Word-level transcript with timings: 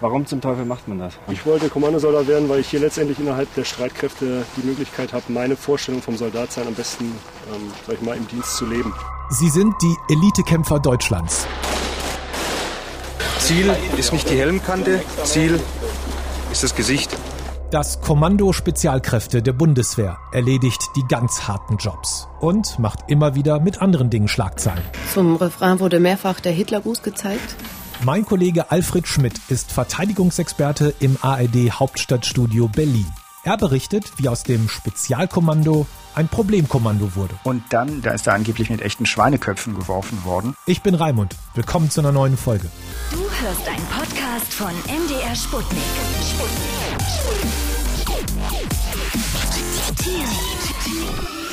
Warum 0.00 0.26
zum 0.26 0.42
Teufel 0.42 0.66
macht 0.66 0.88
man 0.88 0.98
das? 0.98 1.14
Ich 1.30 1.46
wollte 1.46 1.70
Kommandosoldat 1.70 2.28
werden, 2.28 2.50
weil 2.50 2.60
ich 2.60 2.68
hier 2.68 2.80
letztendlich 2.80 3.18
innerhalb 3.18 3.52
der 3.54 3.64
Streitkräfte 3.64 4.44
die 4.56 4.66
Möglichkeit 4.66 5.14
habe, 5.14 5.24
meine 5.28 5.56
Vorstellung 5.56 6.02
vom 6.02 6.18
Soldatsein 6.18 6.66
am 6.66 6.74
besten, 6.74 7.04
ähm, 7.04 7.72
sag 7.86 7.94
ich 7.94 8.02
mal, 8.02 8.14
im 8.14 8.28
Dienst 8.28 8.56
zu 8.56 8.66
leben. 8.66 8.92
Sie 9.30 9.48
sind 9.48 9.74
die 9.80 9.96
Elitekämpfer 10.12 10.80
Deutschlands. 10.80 11.46
Ziel 13.38 13.74
ist 13.96 14.12
nicht 14.12 14.28
die 14.28 14.38
Helmkante, 14.38 15.00
Ziel 15.24 15.58
ist 16.52 16.62
das 16.62 16.74
Gesicht. 16.74 17.16
Das 17.70 18.00
Kommando 18.00 18.52
Spezialkräfte 18.52 19.42
der 19.42 19.52
Bundeswehr 19.52 20.18
erledigt 20.32 20.80
die 20.94 21.04
ganz 21.08 21.48
harten 21.48 21.78
Jobs 21.78 22.28
und 22.38 22.78
macht 22.78 23.10
immer 23.10 23.34
wieder 23.34 23.60
mit 23.60 23.80
anderen 23.80 24.10
Dingen 24.10 24.28
Schlagzeilen. 24.28 24.82
Zum 25.12 25.36
Refrain 25.36 25.80
wurde 25.80 26.00
mehrfach 26.00 26.38
der 26.38 26.52
Hitlergruß 26.52 27.02
gezeigt. 27.02 27.56
Mein 28.04 28.24
Kollege 28.24 28.70
Alfred 28.70 29.08
Schmidt 29.08 29.40
ist 29.48 29.72
Verteidigungsexperte 29.72 30.94
im 31.00 31.16
ARD 31.22 31.70
Hauptstadtstudio 31.72 32.68
Berlin. 32.68 33.06
Er 33.42 33.56
berichtet, 33.56 34.12
wie 34.18 34.28
aus 34.28 34.42
dem 34.42 34.68
Spezialkommando 34.68 35.86
ein 36.14 36.28
Problemkommando 36.28 37.14
wurde. 37.14 37.34
Und 37.44 37.62
dann, 37.70 38.02
da 38.02 38.10
ist 38.10 38.26
er 38.26 38.34
angeblich 38.34 38.70
mit 38.70 38.82
echten 38.82 39.06
Schweineköpfen 39.06 39.74
geworfen 39.74 40.24
worden. 40.24 40.54
Ich 40.66 40.82
bin 40.82 40.94
Raimund. 40.94 41.34
Willkommen 41.54 41.90
zu 41.90 42.00
einer 42.00 42.12
neuen 42.12 42.36
Folge. 42.36 42.68
Du 43.12 43.18
hörst 43.18 43.68
einen 43.68 43.86
Podcast 43.86 44.52
von 44.52 44.72
MDR 44.86 45.34
Sputnik. 45.34 45.82
Sputnik. 46.22 46.66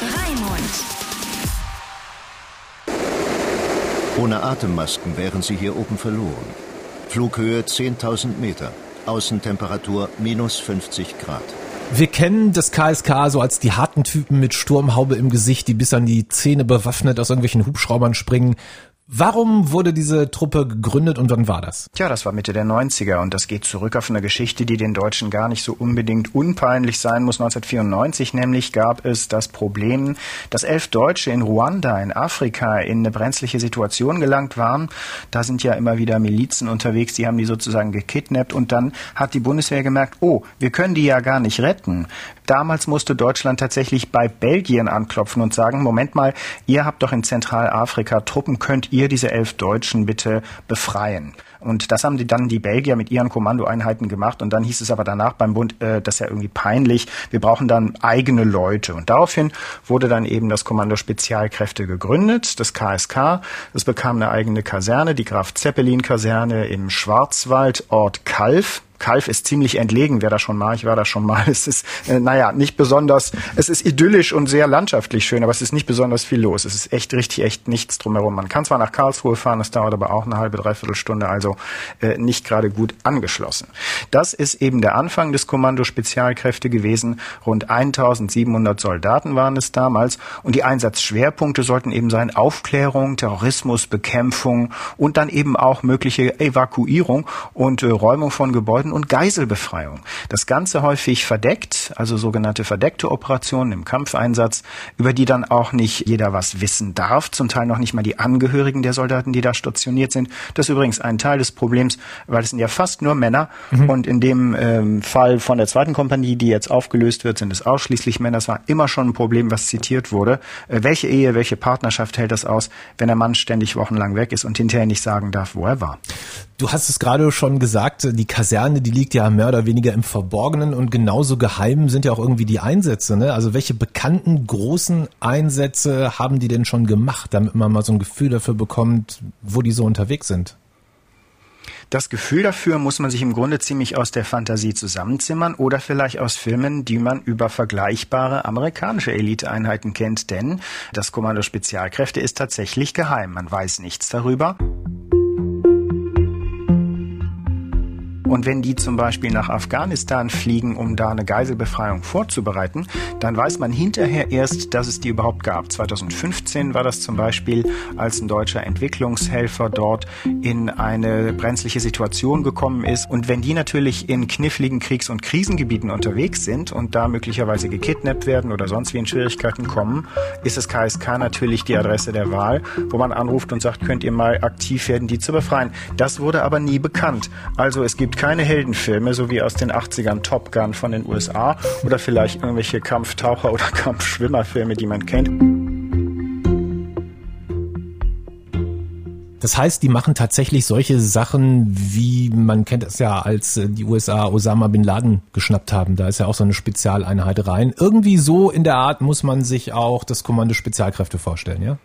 Raimund. 0.01 1.02
Ohne 4.21 4.43
Atemmasken 4.43 5.17
wären 5.17 5.41
sie 5.41 5.55
hier 5.55 5.75
oben 5.75 5.97
verloren. 5.97 6.45
Flughöhe 7.09 7.61
10.000 7.61 8.37
Meter, 8.39 8.71
Außentemperatur 9.07 10.07
minus 10.19 10.59
50 10.59 11.17
Grad. 11.17 11.41
Wir 11.91 12.05
kennen 12.05 12.53
das 12.53 12.71
KSK 12.71 13.29
so 13.29 13.41
als 13.41 13.59
die 13.59 13.71
harten 13.71 14.03
Typen 14.03 14.39
mit 14.39 14.53
Sturmhaube 14.53 15.15
im 15.15 15.29
Gesicht, 15.29 15.67
die 15.67 15.73
bis 15.73 15.95
an 15.95 16.05
die 16.05 16.27
Zähne 16.27 16.63
bewaffnet 16.63 17.19
aus 17.19 17.31
irgendwelchen 17.31 17.65
Hubschraubern 17.65 18.13
springen. 18.13 18.55
Warum 19.15 19.71
wurde 19.71 19.93
diese 19.93 20.31
Truppe 20.31 20.67
gegründet 20.67 21.19
und 21.19 21.29
wann 21.29 21.47
war 21.47 21.61
das? 21.61 21.87
Tja, 21.93 22.09
das 22.09 22.25
war 22.25 22.31
Mitte 22.31 22.51
der 22.51 22.65
90er 22.65 23.21
und 23.21 23.31
das 23.31 23.45
geht 23.45 23.63
zurück 23.63 23.95
auf 23.95 24.09
eine 24.09 24.23
Geschichte, 24.23 24.65
die 24.65 24.75
den 24.75 24.95
Deutschen 24.95 25.29
gar 25.29 25.49
nicht 25.49 25.61
so 25.61 25.75
unbedingt 25.77 26.33
unpeinlich 26.33 26.97
sein 26.97 27.21
muss. 27.21 27.39
1994 27.39 28.33
nämlich 28.33 28.73
gab 28.73 29.05
es 29.05 29.27
das 29.27 29.49
Problem, 29.49 30.15
dass 30.49 30.63
elf 30.63 30.87
Deutsche 30.87 31.29
in 31.29 31.43
Ruanda, 31.43 32.01
in 32.01 32.11
Afrika, 32.11 32.79
in 32.79 32.99
eine 32.99 33.11
brenzliche 33.11 33.59
Situation 33.59 34.19
gelangt 34.19 34.57
waren. 34.57 34.89
Da 35.29 35.43
sind 35.43 35.61
ja 35.61 35.73
immer 35.73 35.99
wieder 35.99 36.17
Milizen 36.17 36.67
unterwegs, 36.67 37.13
die 37.13 37.27
haben 37.27 37.37
die 37.37 37.45
sozusagen 37.45 37.91
gekidnappt 37.91 38.51
und 38.51 38.71
dann 38.71 38.93
hat 39.13 39.35
die 39.35 39.41
Bundeswehr 39.41 39.83
gemerkt, 39.83 40.17
oh, 40.21 40.41
wir 40.57 40.71
können 40.71 40.95
die 40.95 41.05
ja 41.05 41.19
gar 41.19 41.39
nicht 41.39 41.59
retten. 41.59 42.07
Damals 42.45 42.87
musste 42.87 43.15
Deutschland 43.15 43.59
tatsächlich 43.59 44.11
bei 44.11 44.27
Belgien 44.27 44.87
anklopfen 44.87 45.41
und 45.41 45.53
sagen, 45.53 45.81
Moment 45.81 46.15
mal, 46.15 46.33
ihr 46.65 46.85
habt 46.85 47.03
doch 47.03 47.13
in 47.13 47.23
Zentralafrika 47.23 48.21
Truppen, 48.21 48.59
könnt 48.59 48.91
ihr 48.91 49.07
diese 49.07 49.31
elf 49.31 49.53
Deutschen 49.53 50.05
bitte 50.05 50.41
befreien? 50.67 51.33
Und 51.63 51.91
das 51.91 52.03
haben 52.03 52.17
die 52.17 52.27
dann 52.27 52.49
die 52.49 52.59
Belgier 52.59 52.95
mit 52.95 53.09
ihren 53.11 53.29
Kommandoeinheiten 53.29 54.09
gemacht. 54.09 54.41
Und 54.41 54.51
dann 54.51 54.63
hieß 54.63 54.81
es 54.81 54.91
aber 54.91 55.03
danach 55.03 55.33
beim 55.33 55.53
Bund, 55.53 55.81
äh, 55.81 56.01
das 56.01 56.15
ist 56.15 56.19
ja 56.19 56.27
irgendwie 56.27 56.49
peinlich. 56.49 57.07
Wir 57.29 57.39
brauchen 57.39 57.67
dann 57.67 57.95
eigene 58.01 58.43
Leute. 58.43 58.93
Und 58.93 59.09
daraufhin 59.09 59.51
wurde 59.85 60.07
dann 60.07 60.25
eben 60.25 60.49
das 60.49 60.65
Kommando 60.65 60.95
Spezialkräfte 60.95 61.87
gegründet, 61.87 62.59
das 62.59 62.73
KSK. 62.73 63.41
Es 63.73 63.85
bekam 63.85 64.17
eine 64.17 64.29
eigene 64.29 64.63
Kaserne, 64.63 65.15
die 65.15 65.25
Graf 65.25 65.53
Zeppelin 65.53 66.01
Kaserne 66.01 66.65
im 66.65 66.89
Schwarzwald, 66.89 67.85
Ort 67.89 68.25
Kalf. 68.25 68.81
Kalf 69.03 69.27
ist 69.27 69.45
ziemlich 69.45 69.79
entlegen, 69.79 70.21
wer 70.21 70.29
da 70.29 70.39
schon 70.39 70.55
mal, 70.55 70.75
ich 70.75 70.85
war 70.85 70.95
da 70.95 71.03
schon 71.03 71.25
mal. 71.25 71.43
Es 71.53 71.67
ist, 71.67 71.85
äh, 72.07 72.21
naja, 72.21 72.53
nicht 72.53 72.77
besonders, 72.77 73.33
es 73.57 73.67
ist 73.67 73.85
idyllisch 73.85 74.31
und 74.31 74.47
sehr 74.47 74.65
landschaftlich 74.65 75.25
schön, 75.25 75.43
aber 75.43 75.51
es 75.51 75.61
ist 75.61 75.73
nicht 75.73 75.85
besonders 75.85 76.23
viel 76.23 76.39
los. 76.39 76.63
Es 76.63 76.73
ist 76.73 76.93
echt, 76.93 77.13
richtig, 77.13 77.43
echt 77.43 77.67
nichts 77.67 77.97
drumherum. 77.97 78.33
Man 78.33 78.47
kann 78.47 78.63
zwar 78.63 78.77
nach 78.77 78.93
Karlsruhe 78.93 79.35
fahren, 79.35 79.59
es 79.59 79.71
dauert 79.71 79.93
aber 79.93 80.13
auch 80.13 80.25
eine 80.25 80.37
halbe, 80.37 80.55
dreiviertel 80.55 80.95
Stunde, 80.95 81.27
also 81.27 81.57
äh, 82.01 82.17
nicht 82.17 82.45
gerade 82.45 82.69
gut 82.69 82.95
angeschlossen. 83.03 83.67
Das 84.09 84.33
ist 84.33 84.61
eben 84.61 84.79
der 84.79 84.95
Anfang 84.95 85.33
des 85.33 85.47
Kommando 85.47 85.83
Spezialkräfte 85.83 86.69
gewesen. 86.69 87.19
Rund 87.45 87.69
1700 87.69 88.79
Soldaten 88.79 89.35
waren 89.35 89.57
es 89.57 89.73
damals 89.73 90.17
und 90.43 90.55
die 90.55 90.63
Einsatzschwerpunkte 90.63 91.63
sollten 91.63 91.91
eben 91.91 92.09
sein 92.09 92.33
Aufklärung, 92.33 93.17
Terrorismus, 93.17 93.85
Bekämpfung 93.85 94.71
und 94.95 95.17
dann 95.17 95.27
eben 95.27 95.57
auch 95.57 95.83
mögliche 95.83 96.39
Evakuierung 96.39 97.27
und 97.53 97.83
äh, 97.83 97.87
Räumung 97.87 98.31
von 98.31 98.53
Gebäuden 98.53 98.92
und 98.93 99.09
Geiselbefreiung. 99.09 100.01
Das 100.29 100.45
Ganze 100.45 100.81
häufig 100.81 101.25
verdeckt, 101.25 101.91
also 101.95 102.15
sogenannte 102.15 102.63
verdeckte 102.63 103.11
Operationen 103.11 103.71
im 103.71 103.85
Kampfeinsatz, 103.85 104.63
über 104.97 105.13
die 105.13 105.25
dann 105.25 105.43
auch 105.43 105.73
nicht 105.73 106.07
jeder 106.07 106.31
was 106.31 106.61
wissen 106.61 106.93
darf, 106.93 107.31
zum 107.31 107.49
Teil 107.49 107.65
noch 107.65 107.79
nicht 107.79 107.93
mal 107.93 108.03
die 108.03 108.19
Angehörigen 108.19 108.83
der 108.83 108.93
Soldaten, 108.93 109.33
die 109.33 109.41
da 109.41 109.53
stationiert 109.53 110.11
sind. 110.11 110.29
Das 110.53 110.67
ist 110.67 110.69
übrigens 110.69 111.01
ein 111.01 111.17
Teil 111.17 111.39
des 111.39 111.51
Problems, 111.51 111.97
weil 112.27 112.43
es 112.43 112.51
sind 112.51 112.59
ja 112.59 112.67
fast 112.67 113.01
nur 113.01 113.15
Männer 113.15 113.49
mhm. 113.71 113.89
und 113.89 114.07
in 114.07 114.19
dem 114.19 114.55
ähm, 114.57 115.01
Fall 115.01 115.39
von 115.39 115.57
der 115.57 115.67
zweiten 115.67 115.93
Kompanie, 115.93 116.35
die 116.35 116.47
jetzt 116.47 116.69
aufgelöst 116.69 117.23
wird, 117.23 117.37
sind 117.39 117.51
es 117.51 117.63
ausschließlich 117.63 118.19
Männer. 118.19 118.37
Das 118.37 118.47
war 118.47 118.61
immer 118.67 118.87
schon 118.87 119.09
ein 119.09 119.13
Problem, 119.13 119.51
was 119.51 119.67
zitiert 119.67 120.11
wurde. 120.11 120.39
Äh, 120.67 120.83
welche 120.83 121.07
Ehe, 121.07 121.33
welche 121.33 121.57
Partnerschaft 121.57 122.17
hält 122.17 122.31
das 122.31 122.45
aus, 122.45 122.69
wenn 122.97 123.07
der 123.07 123.15
Mann 123.15 123.35
ständig 123.35 123.75
wochenlang 123.75 124.15
weg 124.15 124.31
ist 124.31 124.45
und 124.45 124.57
hinterher 124.57 124.85
nicht 124.85 125.01
sagen 125.01 125.31
darf, 125.31 125.55
wo 125.55 125.65
er 125.65 125.81
war? 125.81 125.99
Du 126.59 126.71
hast 126.71 126.89
es 126.89 126.99
gerade 126.99 127.31
schon 127.31 127.57
gesagt, 127.57 128.07
die 128.09 128.25
Kaserne, 128.25 128.79
die 128.83 128.91
liegt 128.91 129.13
ja 129.13 129.29
mehr 129.29 129.47
oder 129.47 129.65
weniger 129.65 129.93
im 129.93 130.03
Verborgenen 130.03 130.73
und 130.73 130.91
genauso 130.91 131.37
geheim 131.37 131.89
sind 131.89 132.05
ja 132.05 132.11
auch 132.11 132.19
irgendwie 132.19 132.45
die 132.45 132.59
Einsätze. 132.59 133.17
Ne? 133.17 133.33
Also 133.33 133.53
welche 133.53 133.73
bekannten 133.73 134.45
großen 134.45 135.07
Einsätze 135.19 136.19
haben 136.19 136.39
die 136.39 136.47
denn 136.47 136.65
schon 136.65 136.85
gemacht, 136.85 137.33
damit 137.33 137.55
man 137.55 137.71
mal 137.71 137.83
so 137.83 137.93
ein 137.93 137.99
Gefühl 137.99 138.29
dafür 138.29 138.53
bekommt, 138.53 139.21
wo 139.41 139.61
die 139.61 139.71
so 139.71 139.85
unterwegs 139.85 140.27
sind? 140.27 140.57
Das 141.89 142.09
Gefühl 142.09 142.43
dafür 142.43 142.79
muss 142.79 142.99
man 142.99 143.11
sich 143.11 143.21
im 143.21 143.33
Grunde 143.33 143.59
ziemlich 143.59 143.97
aus 143.97 144.11
der 144.11 144.25
Fantasie 144.25 144.73
zusammenzimmern 144.73 145.53
oder 145.53 145.79
vielleicht 145.79 146.17
aus 146.17 146.35
Filmen, 146.35 146.85
die 146.85 146.97
man 146.97 147.21
über 147.21 147.49
vergleichbare 147.49 148.45
amerikanische 148.45 149.13
Eliteeinheiten 149.13 149.93
kennt, 149.93 150.31
denn 150.31 150.59
das 150.91 151.11
Kommando 151.11 151.43
Spezialkräfte 151.43 152.19
ist 152.19 152.37
tatsächlich 152.37 152.93
geheim. 152.93 153.33
Man 153.33 153.51
weiß 153.51 153.79
nichts 153.79 154.09
darüber. 154.09 154.57
Und 158.33 158.47
wenn 158.47 158.63
die 158.63 158.75
zum 158.75 158.95
Beispiel 158.95 159.29
nach 159.29 159.49
Afghanistan 159.49 160.31
fliegen, 160.31 160.75
um 160.75 160.95
da 160.95 161.09
eine 161.09 161.23
Geiselbefreiung 161.23 162.01
vorzubereiten, 162.01 162.87
dann 163.19 163.37
weiß 163.37 163.59
man 163.59 163.71
hinterher 163.71 164.31
erst, 164.31 164.73
dass 164.73 164.87
es 164.87 164.99
die 164.99 165.09
überhaupt 165.09 165.43
gab. 165.43 165.71
2015 165.71 166.73
war 166.73 166.81
das 166.81 167.01
zum 167.01 167.15
Beispiel, 167.15 167.63
als 167.95 168.21
ein 168.21 168.27
deutscher 168.27 168.65
Entwicklungshelfer 168.65 169.69
dort 169.69 170.07
in 170.41 170.71
eine 170.71 171.31
brenzliche 171.31 171.79
Situation 171.79 172.41
gekommen 172.41 172.85
ist. 172.85 173.07
Und 173.07 173.27
wenn 173.27 173.43
die 173.43 173.53
natürlich 173.53 174.09
in 174.09 174.27
kniffligen 174.27 174.79
Kriegs- 174.79 175.11
und 175.11 175.21
Krisengebieten 175.21 175.91
unterwegs 175.91 176.43
sind 176.43 176.71
und 176.71 176.95
da 176.95 177.07
möglicherweise 177.07 177.69
gekidnappt 177.69 178.25
werden 178.25 178.51
oder 178.51 178.67
sonst 178.67 178.95
wie 178.95 178.97
in 178.97 179.05
Schwierigkeiten 179.05 179.67
kommen, 179.67 180.07
ist 180.43 180.57
das 180.57 180.67
KSK 180.67 181.19
natürlich 181.19 181.65
die 181.65 181.77
Adresse 181.77 182.11
der 182.11 182.31
Wahl, 182.31 182.63
wo 182.89 182.97
man 182.97 183.11
anruft 183.11 183.53
und 183.53 183.61
sagt, 183.61 183.85
könnt 183.85 184.03
ihr 184.03 184.11
mal 184.11 184.43
aktiv 184.43 184.89
werden, 184.89 185.07
die 185.07 185.19
zu 185.19 185.33
befreien. 185.33 185.69
Das 185.97 186.19
wurde 186.19 186.41
aber 186.41 186.59
nie 186.59 186.79
bekannt. 186.79 187.29
Also 187.57 187.83
es 187.83 187.95
gibt 187.95 188.22
keine 188.23 188.43
Heldenfilme, 188.43 189.13
so 189.13 189.29
wie 189.29 189.41
aus 189.41 189.53
den 189.53 189.69
80ern 189.69 190.21
Top 190.21 190.53
Gun 190.53 190.73
von 190.73 190.93
den 190.93 191.05
USA 191.05 191.57
oder 191.83 191.99
vielleicht 191.99 192.41
irgendwelche 192.41 192.79
Kampftaucher- 192.79 193.51
oder 193.51 193.65
Kampfschwimmerfilme, 193.73 194.75
die 194.75 194.87
man 194.87 195.05
kennt. 195.05 195.27
Das 199.41 199.57
heißt, 199.57 199.83
die 199.83 199.89
machen 199.89 200.15
tatsächlich 200.15 200.65
solche 200.65 201.01
Sachen, 201.01 201.67
wie 201.69 202.29
man 202.29 202.63
kennt 202.63 202.85
es 202.85 202.97
ja, 202.97 203.19
als 203.19 203.57
äh, 203.57 203.67
die 203.67 203.83
USA 203.83 204.27
Osama 204.27 204.69
bin 204.69 204.85
Laden 204.85 205.21
geschnappt 205.33 205.73
haben. 205.73 205.97
Da 205.97 206.07
ist 206.07 206.19
ja 206.19 206.27
auch 206.27 206.33
so 206.33 206.45
eine 206.45 206.53
Spezialeinheit 206.53 207.45
rein. 207.45 207.73
Irgendwie 207.77 208.17
so 208.17 208.49
in 208.49 208.63
der 208.63 208.77
Art 208.77 209.01
muss 209.01 209.23
man 209.23 209.43
sich 209.43 209.73
auch 209.73 210.05
das 210.05 210.23
Kommando 210.23 210.53
Spezialkräfte 210.53 211.17
vorstellen, 211.17 211.61
ja? 211.61 211.77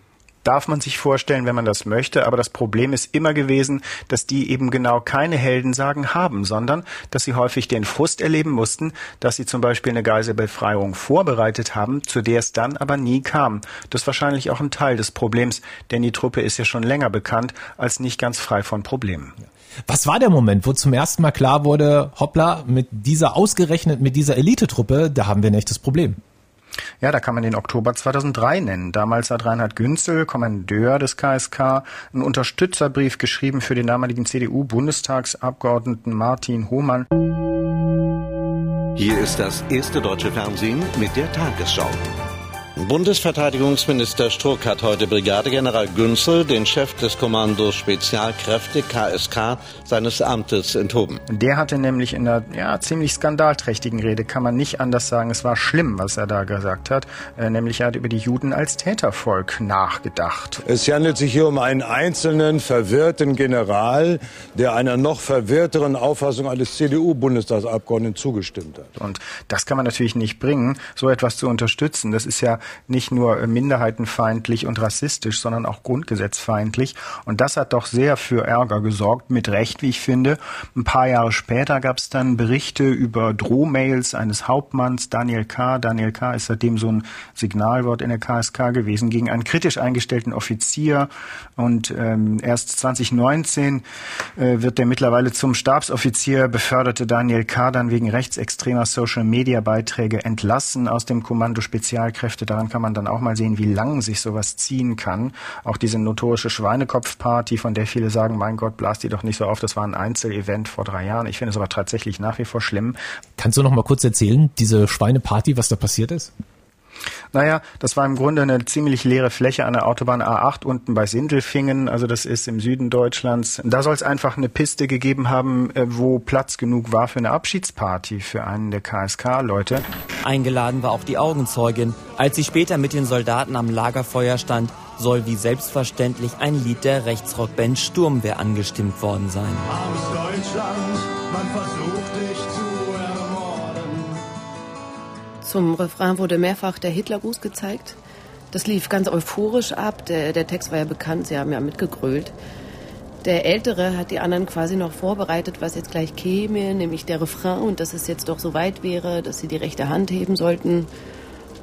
Darf 0.48 0.66
man 0.66 0.80
sich 0.80 0.96
vorstellen, 0.96 1.44
wenn 1.44 1.54
man 1.54 1.66
das 1.66 1.84
möchte. 1.84 2.26
Aber 2.26 2.38
das 2.38 2.48
Problem 2.48 2.94
ist 2.94 3.14
immer 3.14 3.34
gewesen, 3.34 3.82
dass 4.08 4.24
die 4.24 4.50
eben 4.50 4.70
genau 4.70 4.98
keine 4.98 5.36
Heldensagen 5.36 6.14
haben, 6.14 6.46
sondern 6.46 6.84
dass 7.10 7.24
sie 7.24 7.34
häufig 7.34 7.68
den 7.68 7.84
Frust 7.84 8.22
erleben 8.22 8.50
mussten, 8.50 8.94
dass 9.20 9.36
sie 9.36 9.44
zum 9.44 9.60
Beispiel 9.60 9.92
eine 9.92 10.02
Geiselbefreiung 10.02 10.94
vorbereitet 10.94 11.76
haben, 11.76 12.02
zu 12.02 12.22
der 12.22 12.38
es 12.38 12.52
dann 12.52 12.78
aber 12.78 12.96
nie 12.96 13.20
kam. 13.20 13.60
Das 13.90 14.02
ist 14.02 14.06
wahrscheinlich 14.06 14.50
auch 14.50 14.60
ein 14.60 14.70
Teil 14.70 14.96
des 14.96 15.10
Problems, 15.10 15.60
denn 15.90 16.00
die 16.00 16.12
Truppe 16.12 16.40
ist 16.40 16.56
ja 16.56 16.64
schon 16.64 16.82
länger 16.82 17.10
bekannt 17.10 17.52
als 17.76 18.00
nicht 18.00 18.18
ganz 18.18 18.38
frei 18.38 18.62
von 18.62 18.82
Problemen. 18.82 19.34
Was 19.86 20.06
war 20.06 20.18
der 20.18 20.30
Moment, 20.30 20.66
wo 20.66 20.72
zum 20.72 20.94
ersten 20.94 21.20
Mal 21.20 21.30
klar 21.30 21.66
wurde, 21.66 22.10
hoppla, 22.18 22.64
mit 22.66 22.88
dieser 22.90 23.36
ausgerechnet, 23.36 24.00
mit 24.00 24.16
dieser 24.16 24.38
Elitetruppe, 24.38 25.10
da 25.10 25.26
haben 25.26 25.42
wir 25.42 25.50
ein 25.50 25.54
echtes 25.54 25.78
Problem? 25.78 26.16
Ja, 27.00 27.12
da 27.12 27.20
kann 27.20 27.34
man 27.34 27.42
den 27.42 27.54
Oktober 27.54 27.94
2003 27.94 28.60
nennen. 28.60 28.92
Damals 28.92 29.30
hat 29.30 29.44
Reinhard 29.44 29.76
Günzel, 29.76 30.26
Kommandeur 30.26 30.98
des 30.98 31.16
KSK, 31.16 31.84
einen 32.12 32.22
Unterstützerbrief 32.22 33.18
geschrieben 33.18 33.60
für 33.60 33.74
den 33.74 33.86
damaligen 33.86 34.26
CDU-Bundestagsabgeordneten 34.26 36.12
Martin 36.12 36.70
Hohmann. 36.70 37.06
Hier 38.96 39.18
ist 39.18 39.38
das 39.38 39.62
erste 39.70 40.00
deutsche 40.00 40.32
Fernsehen 40.32 40.82
mit 40.98 41.14
der 41.14 41.30
Tagesschau. 41.32 41.88
Bundesverteidigungsminister 42.86 44.30
Struck 44.30 44.64
hat 44.64 44.82
heute 44.82 45.08
Brigadegeneral 45.08 45.88
Günzel, 45.88 46.44
den 46.44 46.64
Chef 46.64 46.94
des 46.94 47.18
Kommandos 47.18 47.74
Spezialkräfte 47.74 48.82
KSK, 48.82 49.58
seines 49.84 50.22
Amtes 50.22 50.76
enthoben. 50.76 51.18
Der 51.28 51.56
hatte 51.56 51.76
nämlich 51.76 52.14
in 52.14 52.28
einer 52.28 52.44
ja, 52.54 52.78
ziemlich 52.78 53.14
skandalträchtigen 53.14 54.00
Rede, 54.00 54.24
kann 54.24 54.44
man 54.44 54.54
nicht 54.54 54.80
anders 54.80 55.08
sagen, 55.08 55.30
es 55.30 55.42
war 55.42 55.56
schlimm, 55.56 55.98
was 55.98 56.16
er 56.16 56.28
da 56.28 56.44
gesagt 56.44 56.90
hat, 56.90 57.06
äh, 57.36 57.50
nämlich 57.50 57.80
er 57.80 57.88
hat 57.88 57.96
über 57.96 58.08
die 58.08 58.18
Juden 58.18 58.52
als 58.52 58.76
Tätervolk 58.76 59.60
nachgedacht. 59.60 60.62
Es 60.66 60.86
handelt 60.86 61.16
sich 61.16 61.32
hier 61.32 61.48
um 61.48 61.58
einen 61.58 61.82
einzelnen 61.82 62.60
verwirrten 62.60 63.34
General, 63.34 64.20
der 64.54 64.74
einer 64.74 64.96
noch 64.96 65.20
verwirrteren 65.20 65.96
Auffassung 65.96 66.48
eines 66.48 66.76
CDU-Bundestagsabgeordneten 66.76 68.14
zugestimmt 68.14 68.78
hat. 68.78 68.98
Und 68.98 69.18
das 69.48 69.66
kann 69.66 69.76
man 69.76 69.84
natürlich 69.84 70.14
nicht 70.14 70.38
bringen, 70.38 70.78
so 70.94 71.08
etwas 71.08 71.36
zu 71.36 71.48
unterstützen. 71.48 72.12
Das 72.12 72.24
ist 72.24 72.40
ja 72.40 72.60
nicht 72.86 73.10
nur 73.10 73.46
minderheitenfeindlich 73.46 74.66
und 74.66 74.80
rassistisch, 74.80 75.40
sondern 75.40 75.66
auch 75.66 75.82
grundgesetzfeindlich. 75.82 76.94
Und 77.24 77.40
das 77.40 77.56
hat 77.56 77.72
doch 77.72 77.86
sehr 77.86 78.16
für 78.16 78.46
Ärger 78.46 78.80
gesorgt, 78.80 79.30
mit 79.30 79.48
Recht, 79.48 79.82
wie 79.82 79.88
ich 79.88 80.00
finde. 80.00 80.38
Ein 80.76 80.84
paar 80.84 81.08
Jahre 81.08 81.32
später 81.32 81.80
gab 81.80 81.98
es 81.98 82.08
dann 82.08 82.36
Berichte 82.36 82.88
über 82.88 83.34
Drohmails 83.34 84.14
eines 84.14 84.48
Hauptmanns, 84.48 85.10
Daniel 85.10 85.44
K. 85.44 85.78
Daniel 85.78 86.12
K. 86.12 86.32
ist 86.34 86.46
seitdem 86.46 86.78
so 86.78 86.90
ein 86.90 87.04
Signalwort 87.34 88.02
in 88.02 88.08
der 88.08 88.18
KSK 88.18 88.72
gewesen, 88.72 89.10
gegen 89.10 89.30
einen 89.30 89.44
kritisch 89.44 89.78
eingestellten 89.78 90.32
Offizier. 90.32 91.08
Und 91.56 91.94
ähm, 91.96 92.38
erst 92.42 92.78
2019 92.78 93.82
äh, 94.36 94.62
wird 94.62 94.78
der 94.78 94.86
mittlerweile 94.86 95.32
zum 95.32 95.54
Stabsoffizier 95.54 96.48
beförderte 96.48 97.06
Daniel 97.06 97.44
K. 97.44 97.70
dann 97.70 97.90
wegen 97.90 98.10
rechtsextremer 98.10 98.86
Social-Media-Beiträge 98.86 100.24
entlassen 100.24 100.88
aus 100.88 101.04
dem 101.04 101.22
Kommando 101.22 101.60
Spezialkräfte 101.60 102.46
daran 102.58 102.68
kann 102.68 102.82
man 102.82 102.94
dann 102.94 103.06
auch 103.06 103.20
mal 103.20 103.36
sehen, 103.36 103.56
wie 103.58 103.72
lang 103.72 104.02
sich 104.02 104.20
sowas 104.20 104.56
ziehen 104.56 104.96
kann. 104.96 105.32
Auch 105.62 105.76
diese 105.76 105.98
notorische 105.98 106.50
Schweinekopfparty, 106.50 107.56
von 107.56 107.72
der 107.72 107.86
viele 107.86 108.10
sagen, 108.10 108.36
mein 108.36 108.56
Gott, 108.56 108.76
blas 108.76 108.98
die 108.98 109.08
doch 109.08 109.22
nicht 109.22 109.36
so 109.36 109.46
auf, 109.46 109.60
das 109.60 109.76
war 109.76 109.84
ein 109.84 109.94
Einzelevent 109.94 110.68
vor 110.68 110.84
drei 110.84 111.06
Jahren. 111.06 111.26
Ich 111.26 111.38
finde 111.38 111.50
es 111.50 111.56
aber 111.56 111.68
tatsächlich 111.68 112.18
nach 112.18 112.38
wie 112.38 112.44
vor 112.44 112.60
schlimm. 112.60 112.96
Kannst 113.36 113.56
du 113.56 113.62
noch 113.62 113.70
mal 113.70 113.84
kurz 113.84 114.02
erzählen, 114.02 114.50
diese 114.58 114.88
Schweineparty, 114.88 115.56
was 115.56 115.68
da 115.68 115.76
passiert 115.76 116.10
ist? 116.10 116.32
Naja, 117.32 117.60
das 117.78 117.96
war 117.96 118.06
im 118.06 118.16
Grunde 118.16 118.42
eine 118.42 118.64
ziemlich 118.64 119.04
leere 119.04 119.30
Fläche 119.30 119.64
an 119.64 119.74
der 119.74 119.86
Autobahn 119.86 120.22
A8 120.22 120.64
unten 120.64 120.94
bei 120.94 121.06
Sindelfingen, 121.06 121.88
also 121.88 122.06
das 122.06 122.24
ist 122.24 122.48
im 122.48 122.60
Süden 122.60 122.90
Deutschlands. 122.90 123.60
Da 123.64 123.82
soll 123.82 123.94
es 123.94 124.02
einfach 124.02 124.36
eine 124.36 124.48
Piste 124.48 124.86
gegeben 124.86 125.28
haben, 125.28 125.70
äh, 125.74 125.84
wo 125.88 126.18
Platz 126.18 126.56
genug 126.56 126.92
war 126.92 127.08
für 127.08 127.18
eine 127.18 127.30
Abschiedsparty 127.30 128.20
für 128.20 128.44
einen 128.44 128.70
der 128.70 128.80
KSK-Leute. 128.80 129.82
Eingeladen 130.24 130.82
war 130.82 130.92
auch 130.92 131.04
die 131.04 131.18
Augenzeugin. 131.18 131.94
Als 132.16 132.36
sie 132.36 132.44
später 132.44 132.78
mit 132.78 132.92
den 132.92 133.04
Soldaten 133.04 133.56
am 133.56 133.70
Lagerfeuer 133.70 134.38
stand, 134.38 134.70
soll 134.98 135.26
wie 135.26 135.36
selbstverständlich 135.36 136.32
ein 136.40 136.62
Lied 136.64 136.84
der 136.84 137.06
Rechtsrockband 137.06 137.78
Sturmwehr 137.78 138.40
angestimmt 138.40 139.00
worden 139.02 139.30
sein. 139.30 139.44
Aus 139.44 140.08
Deutschland, 140.08 140.98
man 141.32 141.46
versucht 141.48 142.27
Zum 145.48 145.76
Refrain 145.76 146.18
wurde 146.18 146.36
mehrfach 146.36 146.78
der 146.78 146.90
Hitlergruß 146.90 147.40
gezeigt. 147.40 147.96
Das 148.50 148.66
lief 148.66 148.90
ganz 148.90 149.08
euphorisch 149.08 149.72
ab. 149.72 150.04
Der, 150.04 150.34
der 150.34 150.46
Text 150.46 150.70
war 150.70 150.76
ja 150.76 150.84
bekannt, 150.84 151.26
sie 151.26 151.38
haben 151.38 151.50
ja 151.52 151.60
mitgegrölt. 151.60 152.34
Der 153.24 153.46
Ältere 153.46 153.96
hat 153.96 154.10
die 154.10 154.20
anderen 154.20 154.44
quasi 154.44 154.76
noch 154.76 154.92
vorbereitet, 154.92 155.62
was 155.62 155.74
jetzt 155.74 155.90
gleich 155.90 156.14
käme, 156.14 156.74
nämlich 156.74 157.06
der 157.06 157.22
Refrain 157.22 157.62
und 157.62 157.80
dass 157.80 157.94
es 157.94 158.08
jetzt 158.08 158.28
doch 158.28 158.38
so 158.38 158.52
weit 158.52 158.82
wäre, 158.82 159.22
dass 159.22 159.38
sie 159.38 159.48
die 159.48 159.56
rechte 159.56 159.88
Hand 159.88 160.10
heben 160.10 160.36
sollten. 160.36 160.86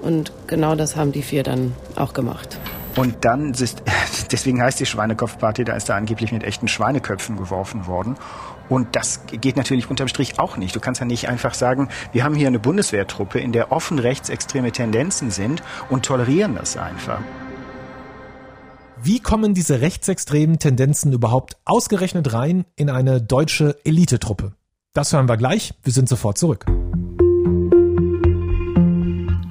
Und 0.02 0.32
genau 0.48 0.74
das 0.74 0.96
haben 0.96 1.12
die 1.12 1.22
vier 1.22 1.44
dann 1.44 1.76
auch 1.96 2.14
gemacht. 2.14 2.58
Und 2.96 3.24
dann, 3.24 3.54
deswegen 4.32 4.64
heißt 4.64 4.80
die 4.80 4.88
Schweinekopfparty, 4.88 5.64
da 5.64 5.76
ist 5.76 5.90
da 5.90 5.96
angeblich 5.96 6.32
mit 6.32 6.44
echten 6.44 6.68
Schweineköpfen 6.68 7.38
geworfen 7.38 7.86
worden. 7.86 8.16
Und 8.70 8.96
das 8.96 9.22
geht 9.28 9.58
natürlich 9.58 9.90
unterm 9.90 10.08
Strich 10.08 10.40
auch 10.40 10.58
nicht. 10.58 10.76
Du 10.76 10.80
kannst 10.80 11.00
ja 11.00 11.06
nicht 11.06 11.28
einfach 11.30 11.54
sagen, 11.54 11.90
wir 12.12 12.24
haben 12.24 12.36
hier 12.36 12.48
eine 12.48 12.60
Bundeswehrtruppe, 12.60 13.40
in 13.40 13.52
der 13.52 13.72
offen 13.72 14.00
rechtsextreme 14.00 14.72
Tendenzen 14.72 15.32
sind 15.32 15.62
und 15.90 16.06
tolerieren 16.06 16.56
das 16.56 16.78
einfach. 16.78 17.20
Wie 19.02 19.20
kommen 19.20 19.54
diese 19.54 19.82
rechtsextremen 19.82 20.58
Tendenzen 20.58 21.14
überhaupt 21.14 21.58
ausgerechnet 21.66 22.34
rein 22.34 22.66
in 22.76 22.90
eine 22.90 23.22
deutsche 23.22 23.78
Elitetruppe? 23.84 24.54
Das 24.94 25.14
hören 25.14 25.30
wir 25.30 25.38
gleich. 25.38 25.74
Wir 25.84 25.94
sind 25.94 26.10
sofort 26.10 26.38
zurück. 26.38 26.66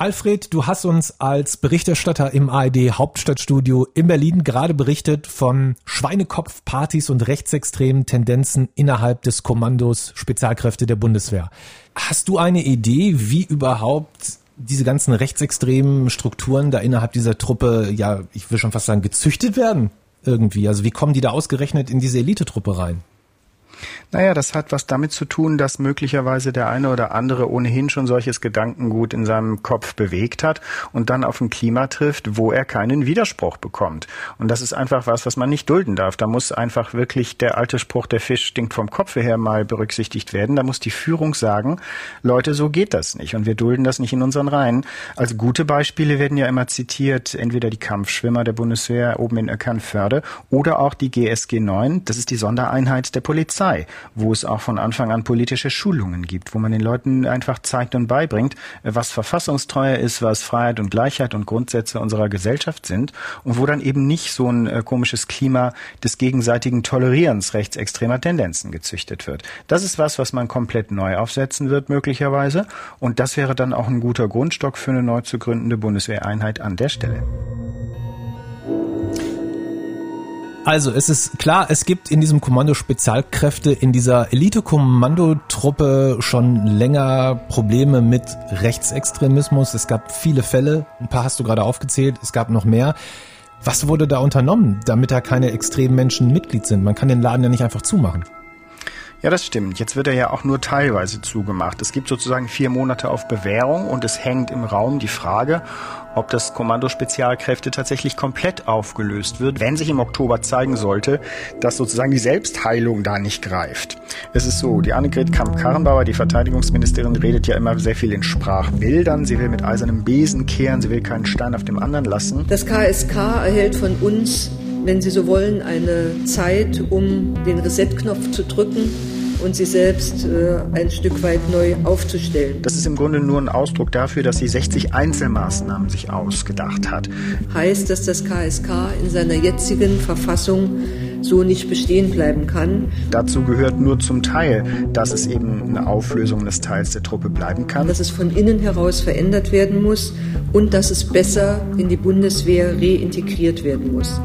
Alfred, 0.00 0.54
du 0.54 0.66
hast 0.66 0.86
uns 0.86 1.20
als 1.20 1.58
Berichterstatter 1.58 2.32
im 2.32 2.48
ARD 2.48 2.92
Hauptstadtstudio 2.92 3.86
in 3.92 4.06
Berlin 4.06 4.44
gerade 4.44 4.72
berichtet 4.72 5.26
von 5.26 5.76
Schweinekopfpartys 5.84 7.10
und 7.10 7.28
rechtsextremen 7.28 8.06
Tendenzen 8.06 8.70
innerhalb 8.74 9.20
des 9.20 9.42
Kommandos 9.42 10.12
Spezialkräfte 10.14 10.86
der 10.86 10.96
Bundeswehr. 10.96 11.50
Hast 11.94 12.28
du 12.28 12.38
eine 12.38 12.64
Idee, 12.64 13.12
wie 13.16 13.44
überhaupt 13.44 14.38
diese 14.56 14.84
ganzen 14.84 15.12
rechtsextremen 15.12 16.08
Strukturen 16.08 16.70
da 16.70 16.78
innerhalb 16.78 17.12
dieser 17.12 17.36
Truppe, 17.36 17.92
ja, 17.94 18.20
ich 18.32 18.50
will 18.50 18.56
schon 18.56 18.72
fast 18.72 18.86
sagen, 18.86 19.02
gezüchtet 19.02 19.58
werden 19.58 19.90
irgendwie? 20.24 20.66
Also 20.66 20.82
wie 20.82 20.92
kommen 20.92 21.12
die 21.12 21.20
da 21.20 21.28
ausgerechnet 21.28 21.90
in 21.90 22.00
diese 22.00 22.20
Elitetruppe 22.20 22.78
rein? 22.78 23.02
Naja, 24.12 24.34
das 24.34 24.54
hat 24.54 24.72
was 24.72 24.86
damit 24.86 25.12
zu 25.12 25.24
tun, 25.24 25.56
dass 25.56 25.78
möglicherweise 25.78 26.52
der 26.52 26.68
eine 26.68 26.90
oder 26.90 27.14
andere 27.14 27.48
ohnehin 27.48 27.90
schon 27.90 28.08
solches 28.08 28.40
Gedankengut 28.40 29.14
in 29.14 29.24
seinem 29.24 29.62
Kopf 29.62 29.94
bewegt 29.94 30.42
hat 30.42 30.60
und 30.92 31.10
dann 31.10 31.22
auf 31.22 31.40
ein 31.40 31.48
Klima 31.48 31.86
trifft, 31.86 32.36
wo 32.36 32.50
er 32.50 32.64
keinen 32.64 33.06
Widerspruch 33.06 33.56
bekommt. 33.56 34.08
Und 34.38 34.48
das 34.48 34.62
ist 34.62 34.72
einfach 34.72 35.06
was, 35.06 35.26
was 35.26 35.36
man 35.36 35.48
nicht 35.48 35.70
dulden 35.70 35.94
darf. 35.94 36.16
Da 36.16 36.26
muss 36.26 36.50
einfach 36.50 36.92
wirklich 36.92 37.38
der 37.38 37.56
alte 37.56 37.78
Spruch, 37.78 38.06
der 38.06 38.20
Fisch 38.20 38.46
stinkt 38.46 38.74
vom 38.74 38.90
Kopf 38.90 39.14
her 39.14 39.38
mal 39.38 39.64
berücksichtigt 39.64 40.32
werden. 40.32 40.56
Da 40.56 40.64
muss 40.64 40.80
die 40.80 40.90
Führung 40.90 41.34
sagen, 41.34 41.80
Leute, 42.22 42.54
so 42.54 42.68
geht 42.68 42.94
das 42.94 43.14
nicht. 43.14 43.36
Und 43.36 43.46
wir 43.46 43.54
dulden 43.54 43.84
das 43.84 44.00
nicht 44.00 44.12
in 44.12 44.22
unseren 44.22 44.48
Reihen. 44.48 44.84
Als 45.14 45.38
gute 45.38 45.64
Beispiele 45.64 46.18
werden 46.18 46.36
ja 46.36 46.46
immer 46.46 46.66
zitiert, 46.66 47.34
entweder 47.36 47.70
die 47.70 47.76
Kampfschwimmer 47.76 48.42
der 48.42 48.54
Bundeswehr 48.54 49.20
oben 49.20 49.36
in 49.36 49.48
Eckernförde 49.48 50.22
oder 50.50 50.80
auch 50.80 50.94
die 50.94 51.12
GSG 51.12 51.60
9. 51.60 52.04
Das 52.04 52.16
ist 52.16 52.30
die 52.30 52.36
Sondereinheit 52.36 53.14
der 53.14 53.20
Polizei 53.20 53.69
wo 54.14 54.32
es 54.32 54.44
auch 54.44 54.60
von 54.60 54.78
Anfang 54.78 55.10
an 55.10 55.24
politische 55.24 55.70
Schulungen 55.70 56.22
gibt, 56.22 56.54
wo 56.54 56.58
man 56.58 56.72
den 56.72 56.80
Leuten 56.80 57.26
einfach 57.26 57.58
zeigt 57.58 57.94
und 57.94 58.06
beibringt, 58.06 58.54
was 58.82 59.10
verfassungstreuer 59.10 59.98
ist, 59.98 60.22
was 60.22 60.42
Freiheit 60.42 60.80
und 60.80 60.90
Gleichheit 60.90 61.34
und 61.34 61.46
Grundsätze 61.46 62.00
unserer 62.00 62.28
Gesellschaft 62.28 62.86
sind 62.86 63.12
und 63.44 63.58
wo 63.58 63.66
dann 63.66 63.80
eben 63.80 64.06
nicht 64.06 64.32
so 64.32 64.50
ein 64.50 64.66
äh, 64.66 64.82
komisches 64.84 65.28
Klima 65.28 65.72
des 66.02 66.18
gegenseitigen 66.18 66.82
Tolerierens 66.82 67.54
rechtsextremer 67.54 68.20
Tendenzen 68.20 68.70
gezüchtet 68.70 69.26
wird. 69.26 69.42
Das 69.66 69.82
ist 69.82 69.98
was, 69.98 70.18
was 70.18 70.32
man 70.32 70.48
komplett 70.48 70.90
neu 70.90 71.16
aufsetzen 71.16 71.70
wird 71.70 71.88
möglicherweise 71.88 72.66
und 72.98 73.20
das 73.20 73.36
wäre 73.36 73.54
dann 73.54 73.72
auch 73.72 73.88
ein 73.88 74.00
guter 74.00 74.28
Grundstock 74.28 74.76
für 74.76 74.90
eine 74.90 75.02
neu 75.02 75.20
zu 75.22 75.38
gründende 75.38 75.76
Bundeswehreinheit 75.76 76.60
an 76.60 76.76
der 76.76 76.88
Stelle. 76.88 77.22
Also 80.70 80.92
es 80.92 81.08
ist 81.08 81.36
klar, 81.40 81.66
es 81.68 81.84
gibt 81.84 82.12
in 82.12 82.20
diesem 82.20 82.40
Kommando 82.40 82.74
Spezialkräfte, 82.74 83.72
in 83.72 83.90
dieser 83.90 84.32
Elite-Kommandotruppe 84.32 86.18
schon 86.20 86.64
länger 86.64 87.34
Probleme 87.48 88.00
mit 88.00 88.22
Rechtsextremismus. 88.52 89.74
Es 89.74 89.88
gab 89.88 90.12
viele 90.12 90.44
Fälle, 90.44 90.86
ein 91.00 91.08
paar 91.08 91.24
hast 91.24 91.40
du 91.40 91.42
gerade 91.42 91.64
aufgezählt, 91.64 92.18
es 92.22 92.32
gab 92.32 92.50
noch 92.50 92.64
mehr. 92.64 92.94
Was 93.64 93.88
wurde 93.88 94.06
da 94.06 94.18
unternommen, 94.18 94.78
damit 94.86 95.10
da 95.10 95.20
keine 95.20 95.50
extremen 95.50 95.96
Menschen 95.96 96.32
Mitglied 96.32 96.64
sind? 96.64 96.84
Man 96.84 96.94
kann 96.94 97.08
den 97.08 97.20
Laden 97.20 97.42
ja 97.42 97.48
nicht 97.48 97.64
einfach 97.64 97.82
zumachen. 97.82 98.24
Ja, 99.22 99.28
das 99.28 99.44
stimmt. 99.44 99.78
Jetzt 99.78 99.96
wird 99.96 100.06
er 100.06 100.14
ja 100.14 100.30
auch 100.30 100.44
nur 100.44 100.62
teilweise 100.62 101.20
zugemacht. 101.20 101.82
Es 101.82 101.92
gibt 101.92 102.08
sozusagen 102.08 102.48
vier 102.48 102.70
Monate 102.70 103.10
auf 103.10 103.28
Bewährung 103.28 103.86
und 103.88 104.02
es 104.02 104.24
hängt 104.24 104.50
im 104.50 104.64
Raum 104.64 104.98
die 104.98 105.08
Frage, 105.08 105.60
ob 106.14 106.30
das 106.30 106.54
Kommando 106.54 106.88
Spezialkräfte 106.88 107.70
tatsächlich 107.70 108.16
komplett 108.16 108.66
aufgelöst 108.66 109.40
wird, 109.40 109.60
wenn 109.60 109.76
sich 109.76 109.90
im 109.90 110.00
Oktober 110.00 110.40
zeigen 110.40 110.74
sollte, 110.74 111.20
dass 111.60 111.76
sozusagen 111.76 112.10
die 112.10 112.18
Selbstheilung 112.18 113.02
da 113.02 113.18
nicht 113.18 113.42
greift. 113.42 113.98
Es 114.32 114.46
ist 114.46 114.58
so, 114.58 114.80
die 114.80 114.94
Annegret 114.94 115.34
Kamp-Karrenbauer, 115.34 116.04
die 116.04 116.14
Verteidigungsministerin, 116.14 117.14
redet 117.14 117.46
ja 117.46 117.56
immer 117.56 117.78
sehr 117.78 117.94
viel 117.94 118.14
in 118.14 118.22
Sprachbildern. 118.22 119.26
Sie 119.26 119.38
will 119.38 119.50
mit 119.50 119.62
eisernem 119.62 120.02
Besen 120.02 120.46
kehren, 120.46 120.80
sie 120.80 120.88
will 120.88 121.02
keinen 121.02 121.26
Stein 121.26 121.54
auf 121.54 121.64
dem 121.64 121.78
anderen 121.78 122.06
lassen. 122.06 122.46
Das 122.48 122.64
KSK 122.64 123.16
erhält 123.44 123.76
von 123.76 123.96
uns 123.96 124.50
wenn 124.84 125.00
Sie 125.00 125.10
so 125.10 125.26
wollen, 125.26 125.62
eine 125.62 126.24
Zeit, 126.24 126.82
um 126.90 127.34
den 127.44 127.58
Reset-Knopf 127.58 128.30
zu 128.30 128.44
drücken 128.44 128.90
und 129.42 129.56
sie 129.56 129.64
selbst 129.64 130.24
äh, 130.24 130.58
ein 130.72 130.90
Stück 130.90 131.22
weit 131.22 131.40
neu 131.50 131.74
aufzustellen. 131.84 132.62
Das 132.62 132.74
ist 132.74 132.86
im 132.86 132.96
Grunde 132.96 133.20
nur 133.20 133.40
ein 133.40 133.48
Ausdruck 133.48 133.92
dafür, 133.92 134.22
dass 134.22 134.38
sie 134.38 134.48
60 134.48 134.94
Einzelmaßnahmen 134.94 135.88
sich 135.88 136.10
ausgedacht 136.10 136.90
hat. 136.90 137.08
Heißt, 137.54 137.90
dass 137.90 138.04
das 138.04 138.24
KSK 138.24 138.68
in 139.02 139.10
seiner 139.10 139.34
jetzigen 139.34 139.98
Verfassung 139.98 140.80
so 141.22 141.42
nicht 141.42 141.68
bestehen 141.68 142.10
bleiben 142.10 142.46
kann. 142.46 142.90
Dazu 143.10 143.42
gehört 143.42 143.78
nur 143.78 143.98
zum 143.98 144.22
Teil, 144.22 144.64
dass 144.92 145.12
es 145.12 145.26
eben 145.26 145.62
eine 145.62 145.86
Auflösung 145.86 146.44
des 146.44 146.60
Teils 146.60 146.92
der 146.92 147.02
Truppe 147.02 147.28
bleiben 147.28 147.66
kann. 147.66 147.88
Dass 147.88 148.00
es 148.00 148.10
von 148.10 148.34
innen 148.34 148.58
heraus 148.60 149.00
verändert 149.00 149.52
werden 149.52 149.82
muss 149.82 150.14
und 150.52 150.72
dass 150.72 150.90
es 150.90 151.04
besser 151.04 151.60
in 151.76 151.88
die 151.88 151.98
Bundeswehr 151.98 152.74
reintegriert 152.74 153.64
werden 153.64 153.92
muss. 153.92 154.18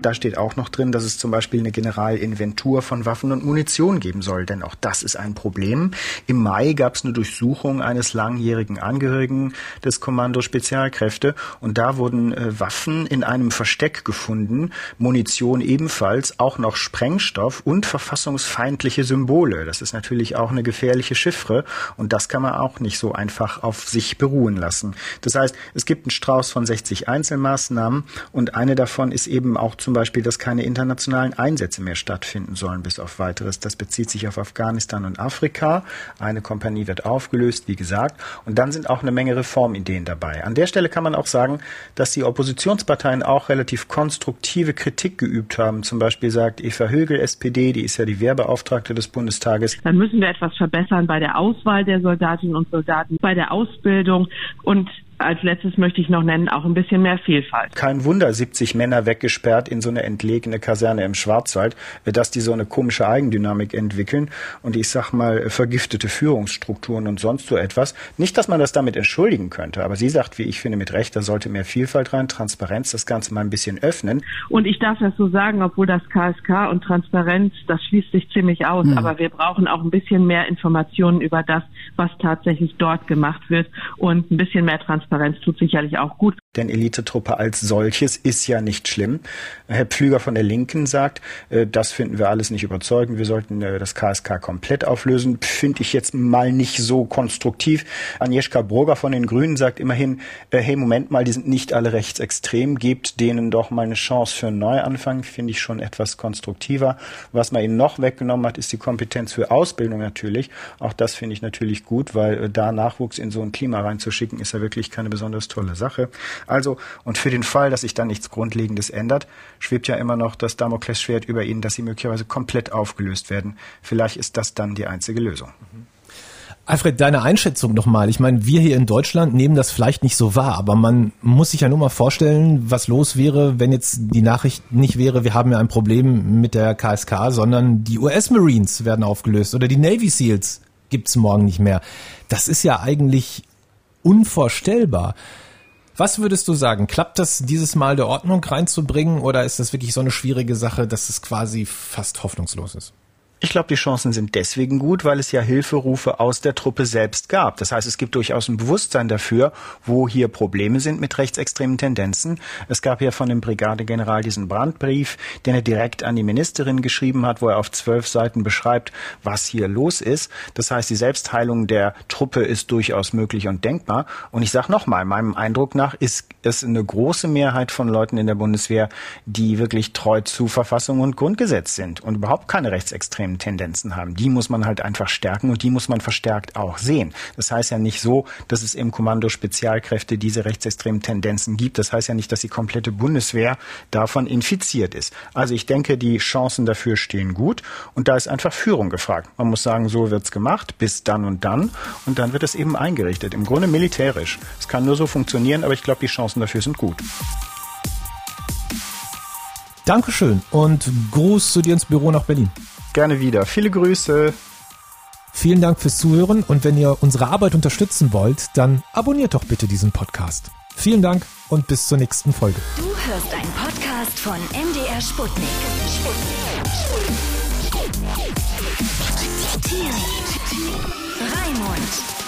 Da 0.00 0.14
steht 0.14 0.38
auch 0.38 0.54
noch 0.54 0.68
drin, 0.68 0.92
dass 0.92 1.02
es 1.02 1.18
zum 1.18 1.32
Beispiel 1.32 1.58
eine 1.58 1.72
Generalinventur 1.72 2.82
von 2.82 3.04
Waffen 3.04 3.32
und 3.32 3.44
Munition 3.44 3.98
geben 3.98 4.22
soll, 4.22 4.46
denn 4.46 4.62
auch 4.62 4.76
das 4.76 5.02
ist 5.02 5.16
ein 5.16 5.34
Problem. 5.34 5.90
Im 6.28 6.40
Mai 6.40 6.72
gab 6.72 6.94
es 6.94 7.04
eine 7.04 7.12
Durchsuchung 7.12 7.82
eines 7.82 8.14
langjährigen 8.14 8.78
Angehörigen 8.78 9.54
des 9.84 9.98
Kommando 9.98 10.40
Spezialkräfte 10.40 11.34
und 11.60 11.78
da 11.78 11.96
wurden 11.96 12.32
äh, 12.32 12.60
Waffen 12.60 13.06
in 13.06 13.24
einem 13.24 13.50
Versteck 13.50 14.04
gefunden, 14.04 14.70
Munition 14.98 15.60
ebenfalls, 15.60 16.38
auch 16.38 16.58
noch 16.58 16.76
Sprengstoff 16.76 17.62
und 17.64 17.84
verfassungsfeindliche 17.84 19.02
Symbole. 19.02 19.64
Das 19.64 19.82
ist 19.82 19.94
natürlich 19.94 20.36
auch 20.36 20.52
eine 20.52 20.62
gefährliche 20.62 21.16
Chiffre 21.16 21.64
und 21.96 22.12
das 22.12 22.28
kann 22.28 22.42
man 22.42 22.54
auch 22.54 22.78
nicht 22.78 23.00
so 23.00 23.12
einfach 23.12 23.64
auf 23.64 23.88
sich 23.88 24.16
beruhen 24.16 24.56
lassen. 24.56 24.94
Das 25.22 25.34
heißt, 25.34 25.56
es 25.74 25.86
gibt 25.86 26.06
einen 26.06 26.12
Strauß 26.12 26.52
von 26.52 26.64
60 26.64 27.08
Einzelmaßnahmen 27.08 28.04
und 28.30 28.54
eine 28.54 28.76
davon 28.76 29.10
ist 29.10 29.26
eben 29.26 29.56
auch 29.56 29.74
zum 29.74 29.94
Beispiel, 29.98 30.22
dass 30.22 30.38
keine 30.38 30.62
internationalen 30.62 31.34
Einsätze 31.34 31.82
mehr 31.82 31.96
stattfinden 31.96 32.54
sollen, 32.54 32.82
bis 32.82 33.00
auf 33.00 33.18
weiteres. 33.18 33.58
Das 33.58 33.74
bezieht 33.74 34.10
sich 34.10 34.28
auf 34.28 34.38
Afghanistan 34.38 35.04
und 35.04 35.18
Afrika. 35.18 35.84
Eine 36.20 36.40
Kompanie 36.40 36.86
wird 36.86 37.04
aufgelöst, 37.04 37.66
wie 37.66 37.74
gesagt. 37.74 38.20
Und 38.44 38.58
dann 38.58 38.70
sind 38.70 38.88
auch 38.88 39.02
eine 39.02 39.10
Menge 39.10 39.34
Reformideen 39.34 40.04
dabei. 40.04 40.44
An 40.44 40.54
der 40.54 40.68
Stelle 40.68 40.88
kann 40.88 41.02
man 41.02 41.16
auch 41.16 41.26
sagen, 41.26 41.58
dass 41.96 42.12
die 42.12 42.22
Oppositionsparteien 42.22 43.24
auch 43.24 43.48
relativ 43.48 43.88
konstruktive 43.88 44.72
Kritik 44.72 45.18
geübt 45.18 45.58
haben. 45.58 45.82
Zum 45.82 45.98
Beispiel 45.98 46.30
sagt 46.30 46.62
Eva 46.62 46.86
Högel, 46.86 47.18
SPD, 47.18 47.72
die 47.72 47.82
ist 47.82 47.96
ja 47.96 48.04
die 48.04 48.20
Wehrbeauftragte 48.20 48.94
des 48.94 49.08
Bundestages. 49.08 49.80
Dann 49.82 49.96
müssen 49.96 50.20
wir 50.20 50.28
etwas 50.28 50.56
verbessern 50.56 51.08
bei 51.08 51.18
der 51.18 51.36
Auswahl 51.36 51.84
der 51.84 52.00
Soldatinnen 52.00 52.54
und 52.54 52.70
Soldaten, 52.70 53.16
bei 53.20 53.34
der 53.34 53.50
Ausbildung 53.50 54.28
und 54.62 54.88
als 55.18 55.42
letztes 55.42 55.76
möchte 55.76 56.00
ich 56.00 56.08
noch 56.08 56.22
nennen, 56.22 56.48
auch 56.48 56.64
ein 56.64 56.74
bisschen 56.74 57.02
mehr 57.02 57.18
Vielfalt. 57.18 57.74
Kein 57.74 58.04
Wunder, 58.04 58.32
70 58.32 58.76
Männer 58.76 59.04
weggesperrt 59.04 59.68
in 59.68 59.80
so 59.80 59.88
eine 59.88 60.04
entlegene 60.04 60.60
Kaserne 60.60 61.04
im 61.04 61.14
Schwarzwald, 61.14 61.76
dass 62.04 62.30
die 62.30 62.40
so 62.40 62.52
eine 62.52 62.66
komische 62.66 63.08
Eigendynamik 63.08 63.74
entwickeln 63.74 64.30
und 64.62 64.76
ich 64.76 64.88
sag 64.88 65.12
mal 65.12 65.50
vergiftete 65.50 66.08
Führungsstrukturen 66.08 67.08
und 67.08 67.18
sonst 67.18 67.48
so 67.48 67.56
etwas. 67.56 67.94
Nicht, 68.16 68.38
dass 68.38 68.46
man 68.46 68.60
das 68.60 68.72
damit 68.72 68.96
entschuldigen 68.96 69.50
könnte, 69.50 69.84
aber 69.84 69.96
sie 69.96 70.08
sagt, 70.08 70.38
wie 70.38 70.44
ich 70.44 70.60
finde, 70.60 70.78
mit 70.78 70.92
Recht, 70.92 71.16
da 71.16 71.22
sollte 71.22 71.48
mehr 71.48 71.64
Vielfalt 71.64 72.12
rein, 72.12 72.28
Transparenz, 72.28 72.92
das 72.92 73.04
Ganze 73.04 73.34
mal 73.34 73.40
ein 73.40 73.50
bisschen 73.50 73.82
öffnen. 73.82 74.22
Und 74.48 74.66
ich 74.66 74.78
darf 74.78 74.98
das 75.00 75.16
so 75.16 75.28
sagen, 75.28 75.62
obwohl 75.62 75.86
das 75.86 76.02
KSK 76.10 76.70
und 76.70 76.84
Transparenz, 76.84 77.54
das 77.66 77.82
schließt 77.84 78.12
sich 78.12 78.30
ziemlich 78.30 78.66
aus, 78.66 78.86
hm. 78.86 78.96
aber 78.96 79.18
wir 79.18 79.30
brauchen 79.30 79.66
auch 79.66 79.82
ein 79.82 79.90
bisschen 79.90 80.26
mehr 80.26 80.46
Informationen 80.46 81.20
über 81.20 81.42
das, 81.42 81.64
was 81.96 82.10
tatsächlich 82.20 82.76
dort 82.78 83.08
gemacht 83.08 83.50
wird 83.50 83.66
und 83.96 84.30
ein 84.30 84.36
bisschen 84.36 84.64
mehr 84.64 84.78
Transparenz 84.78 85.07
Transparenz 85.08 85.40
tut 85.40 85.58
sicherlich 85.58 85.98
auch 85.98 86.18
gut. 86.18 86.38
Denn 86.56 86.70
Elitetruppe 86.70 87.38
als 87.38 87.60
solches 87.60 88.16
ist 88.16 88.46
ja 88.46 88.62
nicht 88.62 88.88
schlimm. 88.88 89.20
Herr 89.68 89.84
Pflüger 89.84 90.18
von 90.18 90.34
der 90.34 90.42
Linken 90.42 90.86
sagt, 90.86 91.20
äh, 91.50 91.66
das 91.66 91.92
finden 91.92 92.18
wir 92.18 92.30
alles 92.30 92.50
nicht 92.50 92.62
überzeugend. 92.62 93.18
Wir 93.18 93.26
sollten 93.26 93.60
äh, 93.60 93.78
das 93.78 93.94
KSK 93.94 94.40
komplett 94.40 94.84
auflösen. 94.86 95.38
Finde 95.42 95.82
ich 95.82 95.92
jetzt 95.92 96.14
mal 96.14 96.50
nicht 96.50 96.78
so 96.78 97.04
konstruktiv. 97.04 97.84
Agnieszka 98.18 98.62
Burger 98.62 98.96
von 98.96 99.12
den 99.12 99.26
Grünen 99.26 99.58
sagt 99.58 99.78
immerhin, 99.78 100.20
äh, 100.50 100.58
hey, 100.58 100.74
Moment 100.74 101.10
mal, 101.10 101.22
die 101.22 101.32
sind 101.32 101.46
nicht 101.46 101.74
alle 101.74 101.92
rechtsextrem. 101.92 102.78
Gebt 102.78 103.20
denen 103.20 103.50
doch 103.50 103.70
mal 103.70 103.82
eine 103.82 103.94
Chance 103.94 104.34
für 104.34 104.46
einen 104.46 104.58
Neuanfang. 104.58 105.24
Finde 105.24 105.50
ich 105.50 105.60
schon 105.60 105.80
etwas 105.80 106.16
konstruktiver. 106.16 106.96
Was 107.30 107.52
man 107.52 107.62
ihnen 107.62 107.76
noch 107.76 107.98
weggenommen 107.98 108.46
hat, 108.46 108.56
ist 108.56 108.72
die 108.72 108.78
Kompetenz 108.78 109.34
für 109.34 109.50
Ausbildung 109.50 110.00
natürlich. 110.00 110.48
Auch 110.78 110.94
das 110.94 111.14
finde 111.14 111.34
ich 111.34 111.42
natürlich 111.42 111.84
gut, 111.84 112.14
weil 112.14 112.48
da 112.48 112.72
Nachwuchs 112.72 113.18
in 113.18 113.30
so 113.30 113.42
ein 113.42 113.52
Klima 113.52 113.80
reinzuschicken, 113.80 114.40
ist 114.40 114.52
ja 114.54 114.62
wirklich 114.62 114.90
keine 114.90 115.10
besonders 115.10 115.48
tolle 115.48 115.76
Sache. 115.76 116.08
Also, 116.46 116.76
und 117.04 117.18
für 117.18 117.30
den 117.30 117.42
Fall, 117.42 117.70
dass 117.70 117.82
sich 117.82 117.94
da 117.94 118.04
nichts 118.04 118.30
Grundlegendes 118.30 118.90
ändert, 118.90 119.26
schwebt 119.58 119.88
ja 119.88 119.96
immer 119.96 120.16
noch 120.16 120.34
das 120.34 120.56
Damoklesschwert 120.56 121.24
über 121.24 121.44
ihnen, 121.44 121.60
dass 121.60 121.74
sie 121.74 121.82
möglicherweise 121.82 122.24
komplett 122.24 122.72
aufgelöst 122.72 123.30
werden. 123.30 123.56
Vielleicht 123.82 124.16
ist 124.16 124.36
das 124.36 124.54
dann 124.54 124.74
die 124.74 124.86
einzige 124.86 125.20
Lösung. 125.20 125.52
Alfred, 126.68 127.00
deine 127.00 127.22
Einschätzung 127.22 127.72
nochmal. 127.72 128.10
Ich 128.10 128.20
meine, 128.20 128.44
wir 128.44 128.60
hier 128.60 128.76
in 128.76 128.84
Deutschland 128.84 129.32
nehmen 129.32 129.54
das 129.54 129.70
vielleicht 129.70 130.02
nicht 130.02 130.16
so 130.16 130.34
wahr, 130.34 130.58
aber 130.58 130.74
man 130.74 131.12
muss 131.22 131.52
sich 131.52 131.62
ja 131.62 131.70
nur 131.70 131.78
mal 131.78 131.88
vorstellen, 131.88 132.70
was 132.70 132.88
los 132.88 133.16
wäre, 133.16 133.58
wenn 133.58 133.72
jetzt 133.72 133.96
die 133.98 134.20
Nachricht 134.20 134.70
nicht 134.70 134.98
wäre, 134.98 135.24
wir 135.24 135.32
haben 135.32 135.50
ja 135.50 135.58
ein 135.58 135.68
Problem 135.68 136.42
mit 136.42 136.52
der 136.52 136.74
KSK, 136.74 137.30
sondern 137.30 137.84
die 137.84 137.98
US 137.98 138.28
Marines 138.28 138.84
werden 138.84 139.02
aufgelöst 139.02 139.54
oder 139.54 139.66
die 139.66 139.78
Navy 139.78 140.10
SEALs 140.10 140.60
gibt's 140.90 141.16
morgen 141.16 141.46
nicht 141.46 141.58
mehr. 141.58 141.80
Das 142.28 142.48
ist 142.48 142.62
ja 142.64 142.80
eigentlich 142.80 143.44
unvorstellbar. 144.02 145.14
Was 145.98 146.20
würdest 146.20 146.46
du 146.46 146.54
sagen? 146.54 146.86
Klappt 146.86 147.18
das 147.18 147.38
dieses 147.38 147.74
Mal 147.74 147.96
der 147.96 148.06
Ordnung 148.06 148.42
reinzubringen 148.42 149.18
oder 149.18 149.42
ist 149.42 149.58
das 149.58 149.72
wirklich 149.72 149.92
so 149.92 150.00
eine 150.00 150.12
schwierige 150.12 150.54
Sache, 150.54 150.86
dass 150.86 151.08
es 151.08 151.22
quasi 151.22 151.66
fast 151.66 152.22
hoffnungslos 152.22 152.76
ist? 152.76 152.92
Ich 153.40 153.50
glaube, 153.50 153.68
die 153.68 153.76
Chancen 153.76 154.12
sind 154.12 154.34
deswegen 154.34 154.80
gut, 154.80 155.04
weil 155.04 155.20
es 155.20 155.30
ja 155.30 155.40
Hilferufe 155.40 156.18
aus 156.18 156.40
der 156.40 156.56
Truppe 156.56 156.86
selbst 156.86 157.28
gab. 157.28 157.56
Das 157.58 157.70
heißt, 157.70 157.86
es 157.86 157.96
gibt 157.96 158.16
durchaus 158.16 158.48
ein 158.48 158.56
Bewusstsein 158.56 159.06
dafür, 159.06 159.52
wo 159.86 160.08
hier 160.08 160.26
Probleme 160.26 160.80
sind 160.80 161.00
mit 161.00 161.18
rechtsextremen 161.18 161.78
Tendenzen. 161.78 162.40
Es 162.68 162.82
gab 162.82 163.00
ja 163.00 163.12
von 163.12 163.28
dem 163.28 163.40
Brigadegeneral 163.40 164.22
diesen 164.22 164.48
Brandbrief, 164.48 165.18
den 165.46 165.54
er 165.54 165.62
direkt 165.62 166.02
an 166.02 166.16
die 166.16 166.24
Ministerin 166.24 166.82
geschrieben 166.82 167.26
hat, 167.26 167.40
wo 167.40 167.48
er 167.48 167.58
auf 167.58 167.70
zwölf 167.70 168.08
Seiten 168.08 168.42
beschreibt, 168.42 168.92
was 169.22 169.46
hier 169.46 169.68
los 169.68 170.00
ist. 170.00 170.32
Das 170.54 170.72
heißt, 170.72 170.90
die 170.90 170.96
Selbstheilung 170.96 171.68
der 171.68 171.94
Truppe 172.08 172.42
ist 172.42 172.72
durchaus 172.72 173.12
möglich 173.12 173.46
und 173.46 173.64
denkbar. 173.64 174.06
Und 174.32 174.42
ich 174.42 174.50
sage 174.50 174.72
nochmal, 174.72 175.04
meinem 175.04 175.36
Eindruck 175.36 175.76
nach 175.76 175.94
ist 175.94 176.28
es 176.42 176.64
eine 176.64 176.84
große 176.84 177.28
Mehrheit 177.28 177.70
von 177.70 177.86
Leuten 177.86 178.18
in 178.18 178.26
der 178.26 178.34
Bundeswehr, 178.34 178.88
die 179.26 179.60
wirklich 179.60 179.92
treu 179.92 180.22
zu 180.22 180.48
Verfassung 180.48 180.98
und 180.98 181.14
Grundgesetz 181.14 181.76
sind 181.76 182.00
und 182.00 182.16
überhaupt 182.16 182.48
keine 182.48 182.72
rechtsextremen 182.72 183.27
extremen 183.28 183.38
Tendenzen 183.38 183.96
haben. 183.96 184.14
Die 184.14 184.28
muss 184.28 184.48
man 184.48 184.64
halt 184.64 184.80
einfach 184.80 185.08
stärken 185.08 185.50
und 185.50 185.62
die 185.62 185.70
muss 185.70 185.88
man 185.88 186.00
verstärkt 186.00 186.56
auch 186.56 186.78
sehen. 186.78 187.12
Das 187.36 187.50
heißt 187.50 187.70
ja 187.70 187.78
nicht 187.78 188.00
so, 188.00 188.24
dass 188.48 188.62
es 188.62 188.74
im 188.74 188.90
Kommando 188.90 189.28
Spezialkräfte 189.28 190.18
diese 190.18 190.44
rechtsextremen 190.44 191.02
Tendenzen 191.02 191.56
gibt. 191.56 191.78
Das 191.78 191.92
heißt 191.92 192.08
ja 192.08 192.14
nicht, 192.14 192.32
dass 192.32 192.40
die 192.40 192.48
komplette 192.48 192.92
Bundeswehr 192.92 193.58
davon 193.90 194.26
infiziert 194.26 194.94
ist. 194.94 195.12
Also 195.34 195.54
ich 195.54 195.66
denke, 195.66 195.98
die 195.98 196.18
Chancen 196.18 196.66
dafür 196.66 196.96
stehen 196.96 197.34
gut 197.34 197.62
und 197.94 198.08
da 198.08 198.16
ist 198.16 198.28
einfach 198.28 198.52
Führung 198.52 198.90
gefragt. 198.90 199.28
Man 199.36 199.48
muss 199.48 199.62
sagen, 199.62 199.88
so 199.88 200.10
wird's 200.10 200.30
gemacht, 200.30 200.78
bis 200.78 201.04
dann 201.04 201.24
und 201.24 201.44
dann 201.44 201.70
und 202.06 202.18
dann 202.18 202.32
wird 202.32 202.42
es 202.42 202.54
eben 202.54 202.76
eingerichtet. 202.76 203.34
Im 203.34 203.44
Grunde 203.44 203.68
militärisch. 203.68 204.38
Es 204.58 204.68
kann 204.68 204.84
nur 204.84 204.96
so 204.96 205.06
funktionieren, 205.06 205.64
aber 205.64 205.74
ich 205.74 205.82
glaube, 205.82 206.00
die 206.00 206.06
Chancen 206.06 206.40
dafür 206.40 206.62
sind 206.62 206.78
gut. 206.78 206.96
Dankeschön 209.84 210.42
und 210.50 210.90
Gruß 211.12 211.52
zu 211.54 211.62
dir 211.62 211.72
ins 211.72 211.86
Büro 211.86 212.10
nach 212.10 212.24
Berlin. 212.24 212.50
Gerne 212.92 213.20
wieder. 213.20 213.46
Viele 213.46 213.70
Grüße. 213.70 214.32
Vielen 215.32 215.60
Dank 215.60 215.78
fürs 215.78 215.98
Zuhören 215.98 216.42
und 216.42 216.64
wenn 216.64 216.76
ihr 216.76 216.96
unsere 217.00 217.28
Arbeit 217.28 217.54
unterstützen 217.54 218.12
wollt, 218.12 218.46
dann 218.54 218.82
abonniert 218.92 219.34
doch 219.34 219.44
bitte 219.44 219.68
diesen 219.68 219.92
Podcast. 219.92 220.50
Vielen 220.74 221.02
Dank 221.02 221.24
und 221.48 221.66
bis 221.66 221.86
zur 221.86 221.98
nächsten 221.98 222.32
Folge. 222.32 222.60
Du 222.76 222.84
hörst 222.84 223.32
einen 223.34 223.52
Podcast 223.52 224.18
von 224.18 224.38
MDR 224.52 225.00
Sputnik. 225.00 225.48
Sputnik. 225.86 226.48
Sputnik. 226.86 228.28
Raimund. 231.20 232.27